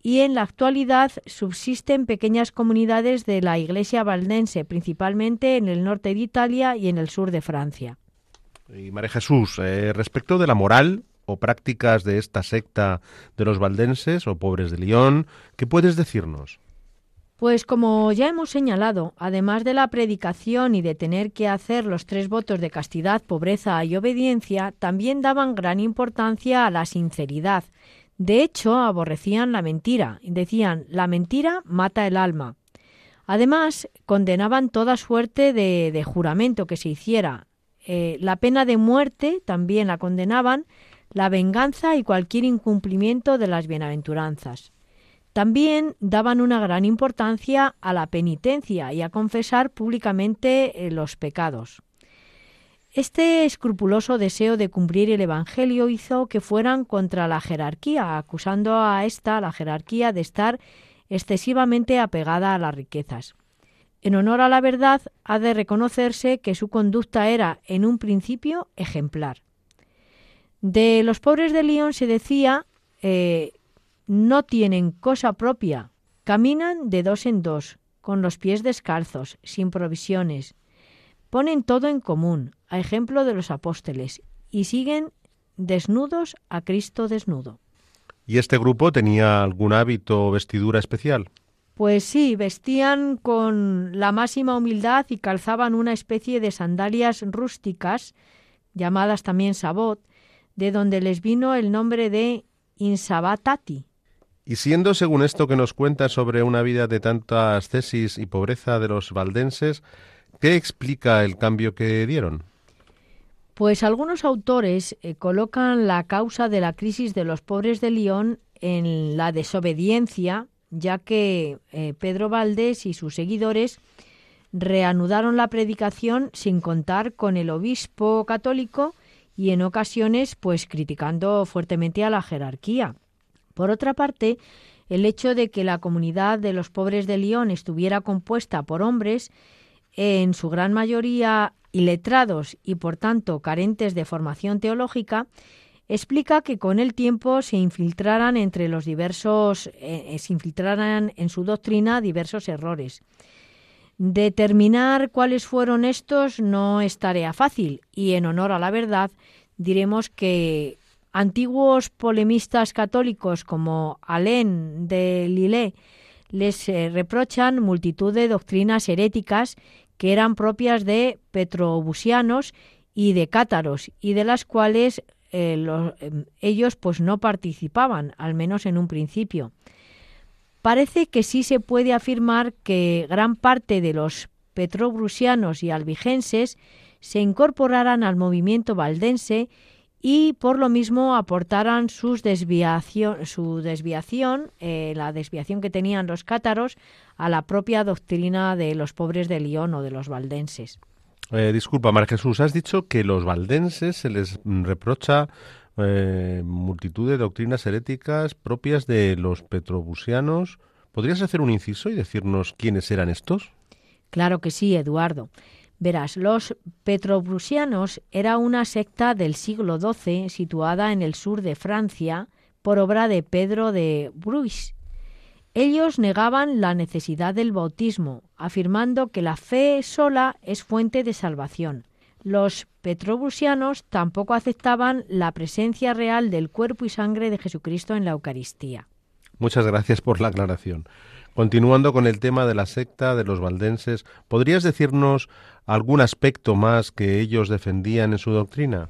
[0.03, 6.13] Y en la actualidad subsisten pequeñas comunidades de la Iglesia valdense, principalmente en el norte
[6.13, 7.97] de Italia y en el sur de Francia.
[8.67, 12.99] Y María Jesús, eh, respecto de la moral o prácticas de esta secta
[13.37, 16.59] de los valdenses o pobres de León, ¿qué puedes decirnos?
[17.37, 22.07] Pues como ya hemos señalado, además de la predicación y de tener que hacer los
[22.07, 27.63] tres votos de castidad, pobreza y obediencia, también daban gran importancia a la sinceridad.
[28.17, 30.19] De hecho, aborrecían la mentira.
[30.23, 32.55] Decían, la mentira mata el alma.
[33.27, 37.45] Además, condenaban toda suerte de, juramento que se hiciera.
[37.85, 40.65] Eh, la pena de muerte también la condenaban,
[41.13, 44.71] la venganza y cualquier incumplimiento de las bienaventuranzas.
[45.37, 51.83] También daban una gran importancia a la penitencia y a confesar públicamente eh, los pecados.
[52.89, 59.05] Este escrupuloso deseo de cumplir el Evangelio hizo que fueran contra la jerarquía, acusando a
[59.05, 60.59] esta, la jerarquía, de estar
[61.07, 63.35] excesivamente apegada a las riquezas.
[64.01, 68.69] En honor a la verdad, ha de reconocerse que su conducta era, en un principio,
[68.75, 69.43] ejemplar.
[70.61, 72.65] De los pobres de Lyon se decía
[73.03, 73.51] eh,
[74.07, 75.91] no tienen cosa propia,
[76.23, 80.55] caminan de dos en dos, con los pies descalzos, sin provisiones,
[81.29, 85.11] ponen todo en común, a ejemplo de los apóstoles, y siguen
[85.57, 87.59] desnudos a Cristo desnudo.
[88.25, 91.29] ¿Y este grupo tenía algún hábito o vestidura especial?
[91.73, 98.15] Pues sí, vestían con la máxima humildad y calzaban una especie de sandalias rústicas,
[98.73, 99.99] llamadas también sabot,
[100.55, 102.45] de donde les vino el nombre de
[102.77, 103.86] insabatati.
[104.49, 108.79] Y siendo, según esto que nos cuenta sobre una vida de tanta ascesis y pobreza
[108.79, 109.83] de los valdenses,
[110.39, 112.43] ¿qué explica el cambio que dieron?
[113.53, 118.39] Pues algunos autores eh, colocan la causa de la crisis de los pobres de León
[118.61, 123.79] en la desobediencia ya que eh, Pedro Valdés y sus seguidores
[124.53, 128.93] reanudaron la predicación sin contar con el obispo católico
[129.35, 132.95] y en ocasiones pues criticando fuertemente a la jerarquía.
[133.57, 134.37] Por otra parte,
[134.87, 139.31] el hecho de que la comunidad de los pobres de León estuviera compuesta por hombres,
[139.93, 145.25] en su gran mayoría iletrados y por tanto carentes de formación teológica,
[145.87, 151.29] explica que con el tiempo se infiltraran entre los diversos, eh, eh, se infiltraran en
[151.29, 153.01] su doctrina diversos errores.
[153.97, 159.09] Determinar cuáles fueron estos no es tarea fácil y en honor a la verdad
[159.57, 160.77] diremos que
[161.17, 165.73] antiguos polemistas católicos como Alain de Lille
[166.29, 169.55] les eh, reprochan multitud de doctrinas heréticas
[169.97, 172.53] que eran propias de petrobusianos
[172.93, 175.01] y de cátaros y de las cuales
[175.31, 175.57] eh,
[176.01, 179.51] em, ellos pues no participaban, al menos en un principio.
[180.61, 186.59] Parece que sí se puede afirmar que gran parte de los petrobrusianos y albigenses
[186.99, 189.49] se incorporaran al movimiento valdense
[190.01, 196.23] y por lo mismo aportaran sus desviación, su desviación, eh, la desviación que tenían los
[196.23, 196.77] cátaros,
[197.15, 200.79] a la propia doctrina de los pobres de León o de los valdenses.
[201.31, 205.27] Eh, disculpa, Mar Jesús, has dicho que los valdenses se les reprocha
[205.77, 210.59] eh, multitud de doctrinas heréticas propias de los petrobusianos.
[210.91, 213.51] ¿Podrías hacer un inciso y decirnos quiénes eran estos?
[214.09, 215.29] Claro que sí, Eduardo.
[215.79, 222.29] Verás, los petrobrusianos era una secta del siglo XII situada en el sur de Francia
[222.61, 224.75] por obra de Pedro de Bruys,
[225.59, 231.87] ellos negaban la necesidad del bautismo, afirmando que la fe sola es fuente de salvación.
[232.21, 238.11] Los petrobrusianos tampoco aceptaban la presencia real del cuerpo y sangre de Jesucristo en la
[238.11, 238.87] Eucaristía.
[239.39, 240.85] Muchas gracias por la aclaración.
[241.37, 245.29] Continuando con el tema de la secta de los valdenses, ¿podrías decirnos
[245.67, 248.89] algún aspecto más que ellos defendían en su doctrina?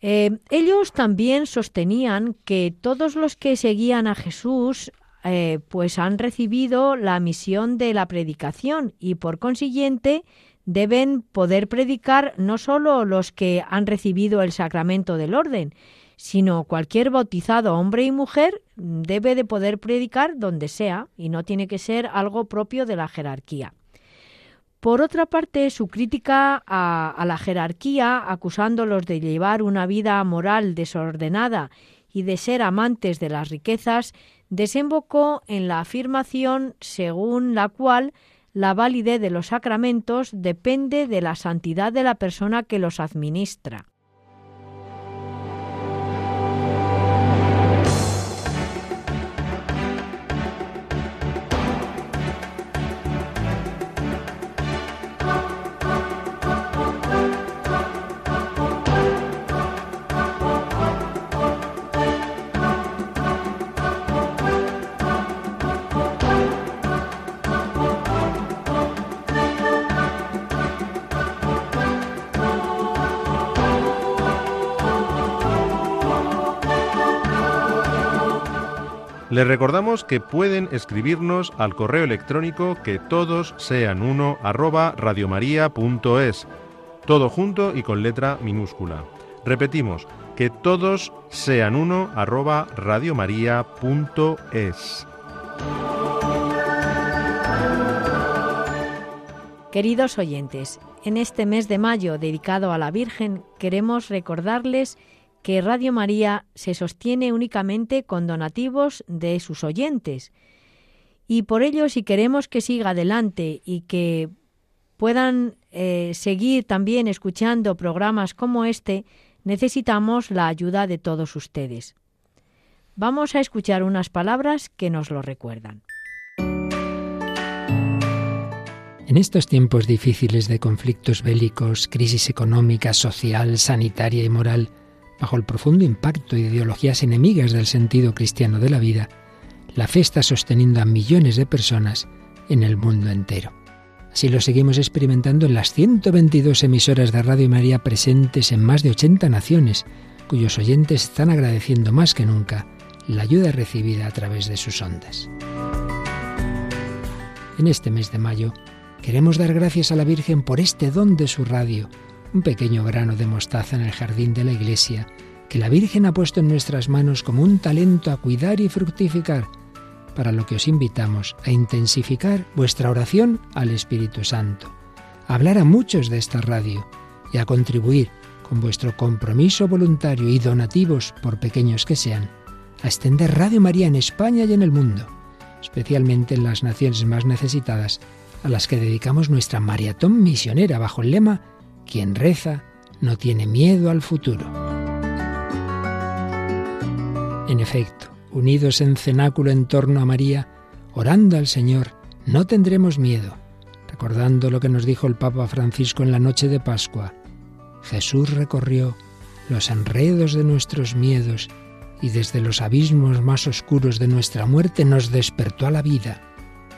[0.00, 4.90] Eh, ellos también sostenían que todos los que seguían a Jesús
[5.22, 10.24] eh, pues han recibido la misión de la predicación y por consiguiente
[10.64, 15.76] deben poder predicar no solo los que han recibido el sacramento del orden,
[16.16, 21.66] sino cualquier bautizado hombre y mujer debe de poder predicar donde sea y no tiene
[21.66, 23.74] que ser algo propio de la jerarquía.
[24.80, 30.76] Por otra parte, su crítica a, a la jerarquía, acusándolos de llevar una vida moral
[30.76, 31.70] desordenada
[32.12, 34.14] y de ser amantes de las riquezas,
[34.50, 38.12] desembocó en la afirmación según la cual
[38.52, 43.86] la validez de los sacramentos depende de la santidad de la persona que los administra.
[79.30, 86.46] Les recordamos que pueden escribirnos al correo electrónico que todos sean uno arroba radiomaria.es,
[87.04, 89.04] todo junto y con letra minúscula.
[89.44, 95.06] Repetimos, que todos sean uno arroba radiomaria.es.
[99.70, 104.96] Queridos oyentes, en este mes de mayo dedicado a la Virgen, queremos recordarles
[105.42, 110.32] que Radio María se sostiene únicamente con donativos de sus oyentes.
[111.26, 114.30] Y por ello, si queremos que siga adelante y que
[114.96, 119.04] puedan eh, seguir también escuchando programas como este,
[119.44, 121.94] necesitamos la ayuda de todos ustedes.
[122.96, 125.82] Vamos a escuchar unas palabras que nos lo recuerdan.
[129.08, 134.68] En estos tiempos difíciles de conflictos bélicos, crisis económica, social, sanitaria y moral,
[135.20, 139.08] bajo el profundo impacto de ideologías enemigas del sentido cristiano de la vida,
[139.74, 142.08] la fe está sosteniendo a millones de personas
[142.48, 143.52] en el mundo entero.
[144.12, 148.90] Así lo seguimos experimentando en las 122 emisoras de Radio María presentes en más de
[148.90, 149.86] 80 naciones,
[150.28, 152.66] cuyos oyentes están agradeciendo más que nunca
[153.06, 155.28] la ayuda recibida a través de sus ondas.
[157.58, 158.52] En este mes de mayo,
[159.02, 161.88] Queremos dar gracias a la Virgen por este don de su radio,
[162.34, 165.06] un pequeño grano de mostaza en el jardín de la iglesia,
[165.48, 169.46] que la Virgen ha puesto en nuestras manos como un talento a cuidar y fructificar,
[170.14, 174.72] para lo que os invitamos a intensificar vuestra oración al Espíritu Santo,
[175.26, 176.86] a hablar a muchos de esta radio
[177.32, 178.10] y a contribuir
[178.48, 182.30] con vuestro compromiso voluntario y donativos, por pequeños que sean,
[182.82, 185.06] a extender Radio María en España y en el mundo,
[185.60, 188.00] especialmente en las naciones más necesitadas
[188.42, 191.42] a las que dedicamos nuestra maratón misionera bajo el lema
[191.90, 192.64] Quien reza
[193.00, 194.46] no tiene miedo al futuro.
[197.48, 200.48] En efecto, unidos en cenáculo en torno a María,
[200.92, 201.92] orando al Señor,
[202.26, 203.36] no tendremos miedo,
[203.90, 207.14] recordando lo que nos dijo el Papa Francisco en la noche de Pascua.
[207.82, 208.94] Jesús recorrió
[209.48, 211.48] los enredos de nuestros miedos
[212.02, 216.20] y desde los abismos más oscuros de nuestra muerte nos despertó a la vida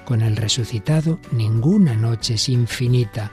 [0.05, 3.33] con el resucitado ninguna noche es infinita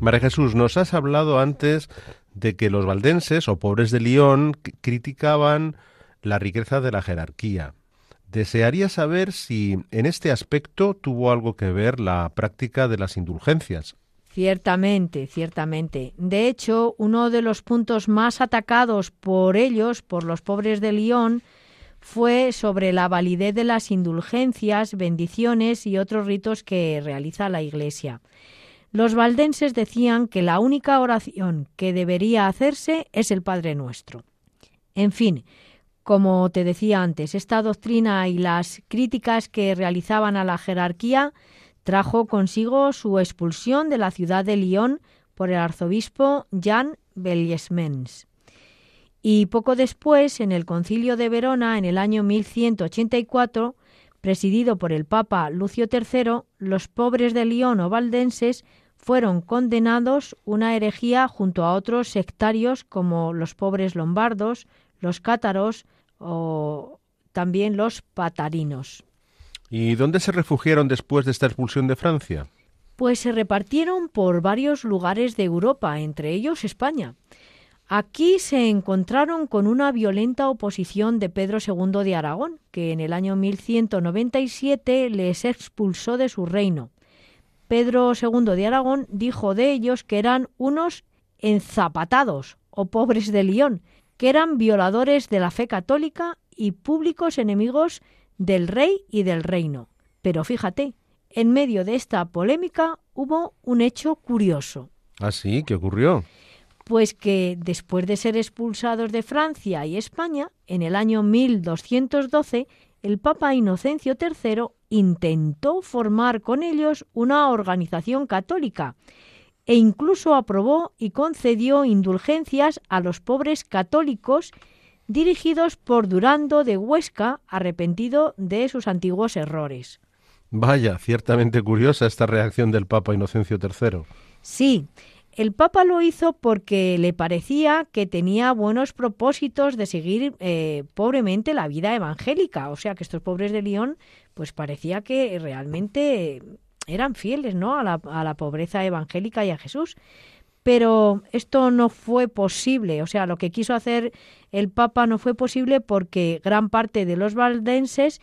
[0.00, 1.88] María Jesús, nos has hablado antes
[2.34, 5.76] de que los valdenses o pobres de León criticaban
[6.22, 7.74] la riqueza de la jerarquía.
[8.30, 13.96] Desearía saber si en este aspecto tuvo algo que ver la práctica de las indulgencias,
[14.32, 16.14] Ciertamente, ciertamente.
[16.16, 21.42] De hecho, uno de los puntos más atacados por ellos, por los pobres de Lyon,
[21.98, 28.20] fue sobre la validez de las indulgencias, bendiciones y otros ritos que realiza la Iglesia.
[28.92, 34.24] Los valdenses decían que la única oración que debería hacerse es el Padre Nuestro.
[34.96, 35.44] En fin,
[36.02, 41.32] como te decía antes, esta doctrina y las críticas que realizaban a la jerarquía
[41.84, 45.00] trajo consigo su expulsión de la ciudad de Lyon
[45.34, 48.26] por el arzobispo Jan Belliesmens.
[49.22, 53.76] Y poco después, en el concilio de Verona, en el año 1184,
[54.20, 58.64] presidido por el Papa Lucio III, los pobres de Lyon o valdenses
[59.02, 64.66] fueron condenados una herejía junto a otros sectarios como los pobres lombardos,
[65.00, 65.86] los cátaros
[66.18, 67.00] o
[67.32, 69.04] también los patarinos.
[69.70, 72.48] ¿Y dónde se refugiaron después de esta expulsión de Francia?
[72.96, 77.14] Pues se repartieron por varios lugares de Europa, entre ellos España.
[77.88, 83.12] Aquí se encontraron con una violenta oposición de Pedro II de Aragón, que en el
[83.12, 86.90] año 1197 les expulsó de su reino.
[87.70, 91.04] Pedro II de Aragón dijo de ellos que eran unos
[91.38, 93.82] enzapatados o pobres de León,
[94.16, 98.02] que eran violadores de la fe católica y públicos enemigos
[98.38, 99.88] del rey y del reino.
[100.20, 100.94] Pero fíjate,
[101.28, 104.90] en medio de esta polémica hubo un hecho curioso.
[105.20, 105.62] ¿Ah, sí?
[105.62, 106.24] ¿Qué ocurrió?
[106.86, 112.66] Pues que después de ser expulsados de Francia y España, en el año 1212,
[113.02, 118.96] el Papa Inocencio III intentó formar con ellos una organización católica
[119.66, 124.52] e incluso aprobó y concedió indulgencias a los pobres católicos
[125.06, 130.00] dirigidos por Durando de Huesca, arrepentido de sus antiguos errores.
[130.50, 134.02] Vaya, ciertamente curiosa esta reacción del Papa Inocencio III.
[134.42, 134.88] Sí,
[135.32, 141.54] el Papa lo hizo porque le parecía que tenía buenos propósitos de seguir eh, pobremente
[141.54, 142.70] la vida evangélica.
[142.70, 143.96] O sea, que estos pobres de León,
[144.34, 146.42] pues parecía que realmente
[146.86, 147.76] eran fieles ¿no?
[147.78, 149.96] a, la, a la pobreza evangélica y a Jesús.
[150.62, 153.02] Pero esto no fue posible.
[153.02, 154.12] O sea, lo que quiso hacer
[154.50, 158.20] el Papa no fue posible porque gran parte de los valdenses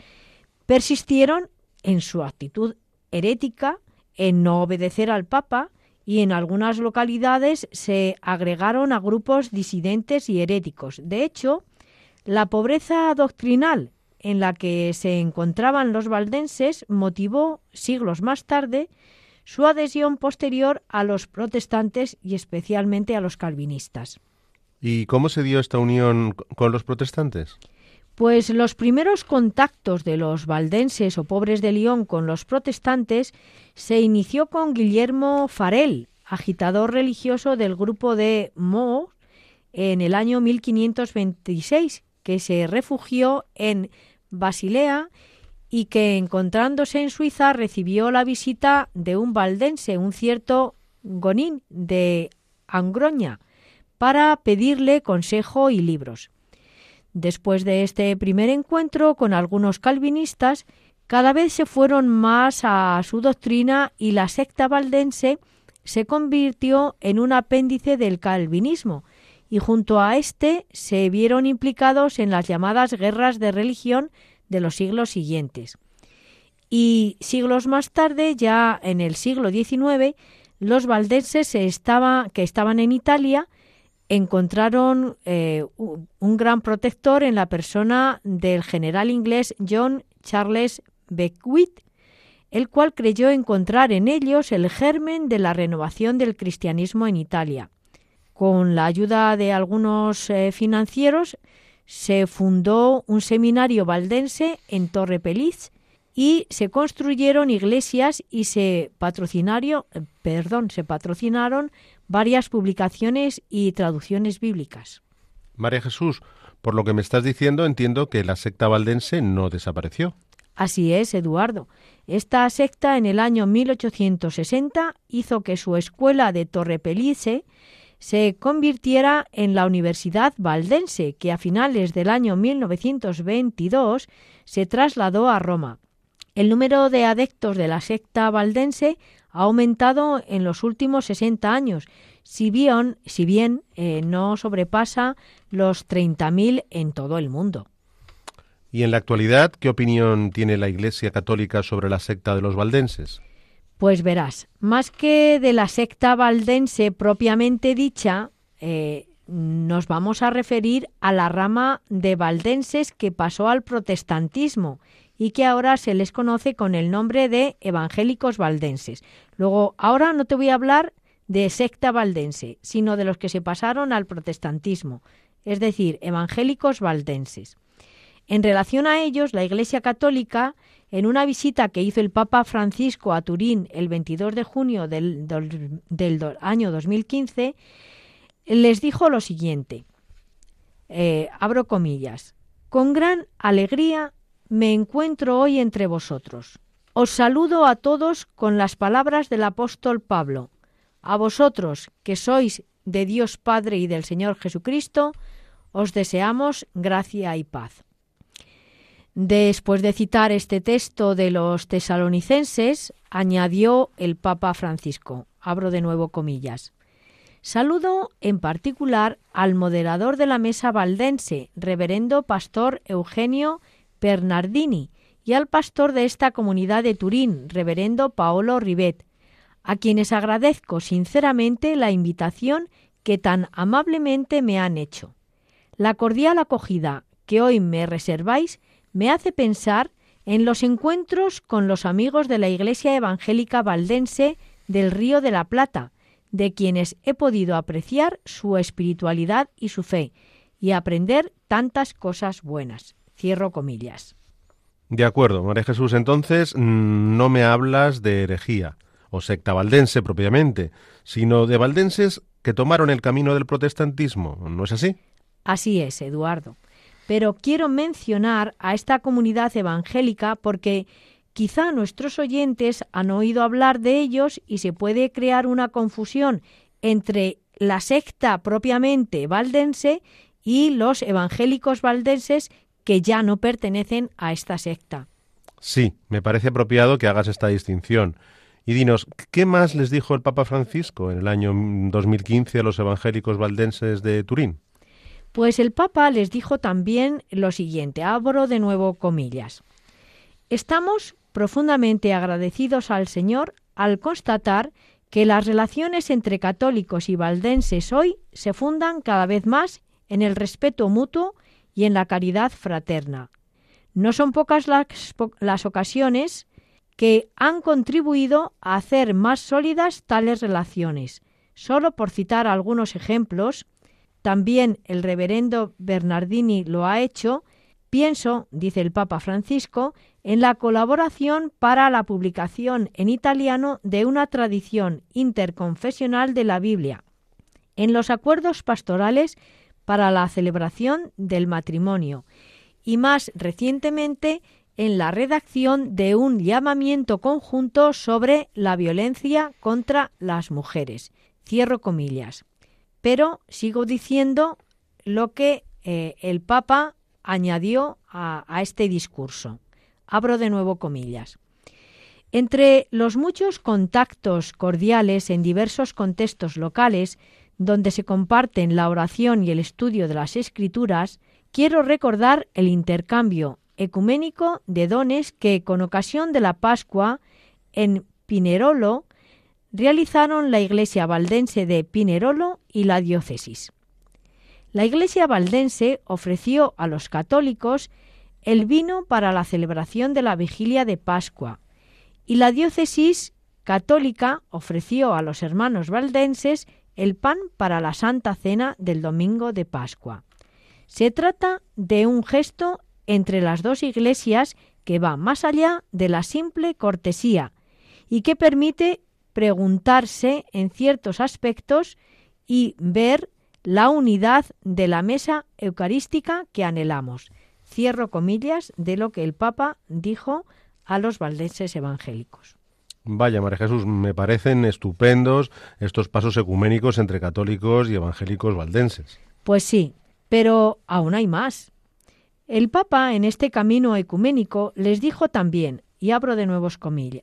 [0.65, 1.49] persistieron
[1.83, 2.75] en su actitud
[3.11, 3.79] herética,
[4.15, 5.71] en no obedecer al Papa,
[6.07, 11.01] y en algunas localidades se agregaron a grupos disidentes y heréticos.
[11.03, 11.65] De hecho,
[12.23, 18.89] la pobreza doctrinal en la que se encontraban los valdenses motivó siglos más tarde
[19.43, 24.21] su adhesión posterior a los protestantes y especialmente a los calvinistas.
[24.79, 27.57] ¿Y cómo se dio esta unión con los protestantes?
[28.17, 33.31] Pues los primeros contactos de los valdenses o pobres de León con los protestantes
[33.75, 39.11] se inició con Guillermo Farel, agitador religioso del grupo de Mo
[39.71, 43.91] en el año 1526, que se refugió en
[44.31, 45.09] Basilea
[45.69, 52.31] y que encontrándose en Suiza recibió la visita de un valdense, un cierto Gonín de
[52.65, 53.39] Angroña,
[53.99, 56.31] para pedirle consejo y libros.
[57.19, 60.67] Después de este primer encuentro con algunos calvinistas,
[61.07, 65.39] cada vez se fueron más a su doctrina y la secta valdense
[65.83, 69.03] se convirtió en un apéndice del calvinismo
[69.49, 74.11] y junto a este se vieron implicados en las llamadas guerras de religión
[74.47, 75.79] de los siglos siguientes.
[76.69, 80.13] Y siglos más tarde, ya en el siglo XIX,
[80.59, 83.47] los valdenses estaba, que estaban en Italia
[84.09, 91.81] encontraron eh, un gran protector en la persona del general inglés John Charles Beckwith,
[92.51, 97.69] el cual creyó encontrar en ellos el germen de la renovación del cristianismo en Italia.
[98.33, 101.37] Con la ayuda de algunos eh, financieros
[101.85, 105.71] se fundó un seminario valdense en Torre Peliz
[106.13, 108.91] y se construyeron iglesias y se eh,
[110.21, 111.71] perdón, se patrocinaron
[112.07, 115.01] varias publicaciones y traducciones bíblicas.
[115.55, 116.21] María Jesús,
[116.61, 120.15] por lo que me estás diciendo, entiendo que la secta valdense no desapareció.
[120.55, 121.67] Así es, Eduardo.
[122.07, 127.45] Esta secta en el año 1860 hizo que su escuela de Torrepelice
[127.99, 134.07] se convirtiera en la Universidad Valdense, que a finales del año 1922
[134.45, 135.79] se trasladó a Roma.
[136.35, 138.97] El número de adeptos de la secta valdense
[139.29, 141.85] ha aumentado en los últimos 60 años,
[142.23, 145.15] si bien, si bien eh, no sobrepasa
[145.49, 147.67] los 30.000 en todo el mundo.
[148.71, 152.55] ¿Y en la actualidad qué opinión tiene la Iglesia Católica sobre la secta de los
[152.55, 153.21] valdenses?
[153.77, 160.89] Pues verás, más que de la secta valdense propiamente dicha, eh, nos vamos a referir
[160.99, 164.79] a la rama de valdenses que pasó al protestantismo
[165.17, 169.03] y que ahora se les conoce con el nombre de evangélicos valdenses.
[169.35, 170.93] Luego, ahora no te voy a hablar
[171.27, 175.01] de secta valdense, sino de los que se pasaron al protestantismo,
[175.45, 177.57] es decir, evangélicos valdenses.
[178.27, 180.55] En relación a ellos, la Iglesia Católica,
[180.91, 185.27] en una visita que hizo el Papa Francisco a Turín el 22 de junio del,
[185.27, 187.55] del, año 2015,
[188.45, 189.85] les dijo lo siguiente,
[190.89, 192.35] eh, abro comillas,
[192.69, 194.13] con gran alegría
[194.49, 196.59] me encuentro hoy entre vosotros.
[196.93, 200.49] Os saludo a todos con las palabras del apóstol Pablo.
[201.01, 205.11] A vosotros, que sois de Dios Padre y del Señor Jesucristo,
[205.71, 207.83] os deseamos gracia y paz.
[209.13, 216.09] Después de citar este texto de los tesalonicenses, añadió el Papa Francisco, abro de nuevo
[216.09, 216.73] comillas,
[217.41, 223.61] Saludo en particular al moderador de la mesa valdense, reverendo pastor Eugenio
[223.99, 224.91] Bernardini,
[225.23, 229.05] y al pastor de esta comunidad de Turín, reverendo Paolo Rivet,
[229.63, 232.69] a quienes agradezco sinceramente la invitación
[233.03, 235.15] que tan amablemente me han hecho.
[235.75, 238.59] La cordial acogida que hoy me reserváis
[238.93, 239.91] me hace pensar
[240.25, 244.37] en los encuentros con los amigos de la Iglesia Evangélica Valdense
[244.67, 245.91] del Río de la Plata,
[246.31, 250.11] de quienes he podido apreciar su espiritualidad y su fe,
[250.59, 252.95] y aprender tantas cosas buenas.
[253.17, 254.15] Cierro comillas.
[254.89, 255.93] De acuerdo, María Jesús.
[255.93, 258.77] Entonces, mm, no me hablas de herejía
[259.09, 260.71] o secta valdense propiamente,
[261.03, 264.95] sino de valdenses que tomaron el camino del protestantismo, ¿no es así?
[265.43, 266.57] Así es, Eduardo.
[267.07, 270.87] Pero quiero mencionar a esta comunidad evangélica porque
[271.33, 276.41] quizá nuestros oyentes han oído hablar de ellos y se puede crear una confusión
[276.81, 280.01] entre la secta propiamente valdense
[280.43, 282.49] y los evangélicos valdenses
[282.87, 285.09] que ya no pertenecen a esta secta.
[285.59, 288.15] Sí, me parece apropiado que hagas esta distinción.
[288.65, 292.79] Y dinos, ¿qué más les dijo el Papa Francisco en el año 2015 a los
[292.79, 294.61] evangélicos valdenses de Turín?
[295.33, 299.63] Pues el Papa les dijo también lo siguiente, abro de nuevo comillas.
[300.49, 304.71] Estamos profundamente agradecidos al Señor al constatar
[305.09, 310.37] que las relaciones entre católicos y valdenses hoy se fundan cada vez más en el
[310.37, 311.35] respeto mutuo
[311.77, 313.29] y en la caridad fraterna.
[313.93, 316.47] No son pocas las, ocasiones
[316.95, 321.21] que han contribuido a hacer más sólidas tales relaciones.
[321.53, 323.67] Solo por citar algunos ejemplos,
[324.23, 327.43] también el reverendo Bernardini lo ha hecho,
[327.91, 334.25] pienso, dice el Papa Francisco, en la colaboración para la publicación en italiano de una
[334.25, 337.03] tradición interconfesional de la Biblia,
[337.75, 339.37] en los acuerdos pastorales
[339.87, 342.25] para la celebración del matrimonio
[342.83, 344.41] y más recientemente
[344.75, 351.13] en la redacción de un llamamiento conjunto sobre la violencia contra las mujeres.
[351.47, 352.43] Cierro comillas.
[352.99, 354.57] Pero sigo diciendo
[355.05, 359.61] lo que eh, el Papa añadió a, a este discurso.
[360.05, 361.39] Abro de nuevo comillas.
[362.33, 367.17] Entre los muchos contactos cordiales en diversos contextos locales,
[367.57, 371.19] donde se comparten la oración y el estudio de las escrituras,
[371.51, 377.19] quiero recordar el intercambio ecuménico de dones que, con ocasión de la Pascua,
[377.73, 379.05] en Pinerolo,
[379.71, 383.71] realizaron la Iglesia Valdense de Pinerolo y la diócesis.
[384.71, 387.89] La Iglesia Valdense ofreció a los católicos
[388.41, 391.59] el vino para la celebración de la vigilia de Pascua
[392.25, 393.33] y la diócesis
[393.63, 396.67] católica ofreció a los hermanos valdenses
[396.97, 400.25] el pan para la Santa Cena del domingo de Pascua.
[400.87, 406.23] Se trata de un gesto entre las dos iglesias que va más allá de la
[406.23, 407.53] simple cortesía
[408.09, 411.97] y que permite preguntarse en ciertos aspectos
[412.47, 413.29] y ver
[413.63, 417.29] la unidad de la mesa eucarística que anhelamos.
[417.63, 420.45] Cierro comillas de lo que el Papa dijo
[420.85, 422.56] a los valdenses evangélicos.
[423.07, 429.19] Vaya, María Jesús, me parecen estupendos estos pasos ecuménicos entre católicos y evangélicos valdenses.
[429.43, 429.93] Pues sí,
[430.29, 431.71] pero aún hay más.
[432.47, 436.77] El Papa en este camino ecuménico les dijo también, y abro de, nuevos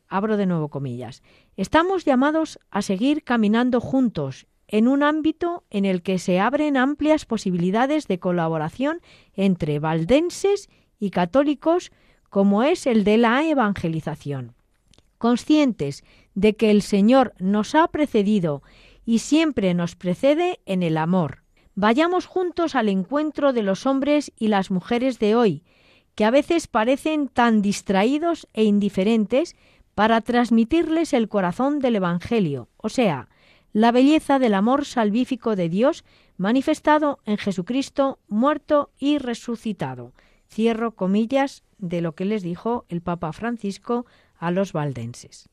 [0.09, 1.23] abro de nuevo comillas,
[1.57, 7.27] estamos llamados a seguir caminando juntos en un ámbito en el que se abren amplias
[7.27, 9.01] posibilidades de colaboración
[9.35, 10.69] entre valdenses
[10.99, 11.93] y católicos,
[12.31, 14.55] como es el de la evangelización.
[15.25, 16.05] Conscientes
[16.35, 18.63] de que el Señor nos ha precedido
[19.07, 21.45] y siempre nos precede en el amor.
[21.75, 25.63] Vayamos juntos al encuentro de los hombres y las mujeres de hoy,
[26.15, 29.57] que a veces parecen tan distraídos e indiferentes
[29.95, 33.31] para transmitirles el corazón del Evangelio, o sea,
[33.73, 36.05] la belleza del amor salvífico de Dios
[36.37, 40.13] manifestado en Jesucristo muerto y resucitado.
[40.51, 44.05] Cierro comillas de lo que les dijo el Papa Francisco
[44.39, 45.49] a los valdenses.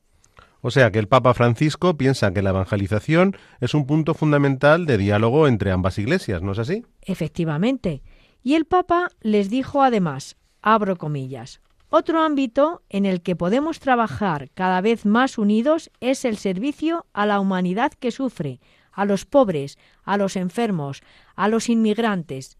[0.62, 4.98] O sea que el Papa Francisco piensa que la evangelización es un punto fundamental de
[4.98, 6.86] diálogo entre ambas iglesias, ¿no es así?
[7.02, 8.04] Efectivamente.
[8.44, 14.50] Y el Papa les dijo además, abro comillas, otro ámbito en el que podemos trabajar
[14.54, 18.62] cada vez más unidos es el servicio a la humanidad que sufre,
[18.94, 21.02] a los pobres, a los enfermos,
[21.36, 22.58] a los inmigrantes.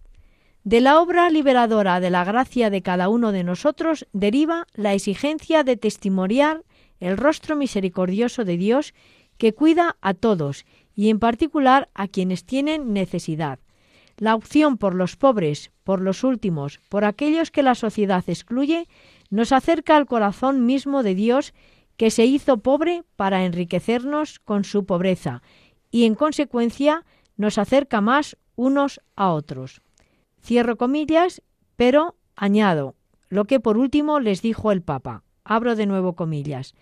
[0.64, 5.64] De la obra liberadora de la gracia de cada uno de nosotros deriva la exigencia
[5.64, 6.64] de testimoniar
[7.00, 8.94] el rostro misericordioso de Dios
[9.40, 13.58] que cuida a todos y en particular a quienes tienen necesidad.
[14.18, 18.88] La opción por los pobres, por los últimos, por aquellos que la sociedad excluye,
[19.32, 21.56] nos acerca al corazón mismo de Dios
[21.98, 25.42] que se hizo pobre para enriquecernos con su pobreza
[25.90, 27.04] y en consecuencia
[27.36, 29.82] nos acerca más unos a otros.
[30.42, 31.42] Cierro comillas,
[31.76, 32.96] pero añado
[33.30, 35.24] lo que por último les dijo el Papa.
[35.44, 36.76] Abro de nuevo comillas.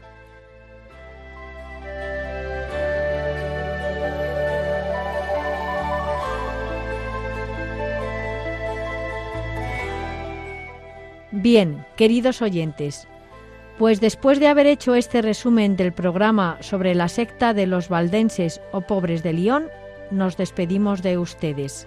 [11.31, 13.07] Bien, queridos oyentes,
[13.77, 18.63] pues después de haber hecho este resumen del programa sobre la secta de los valdenses
[18.73, 19.67] o pobres de León,
[20.11, 21.87] nos despedimos de ustedes.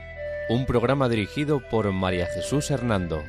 [0.51, 3.23] un programa dirigido por María Jesús Hernando.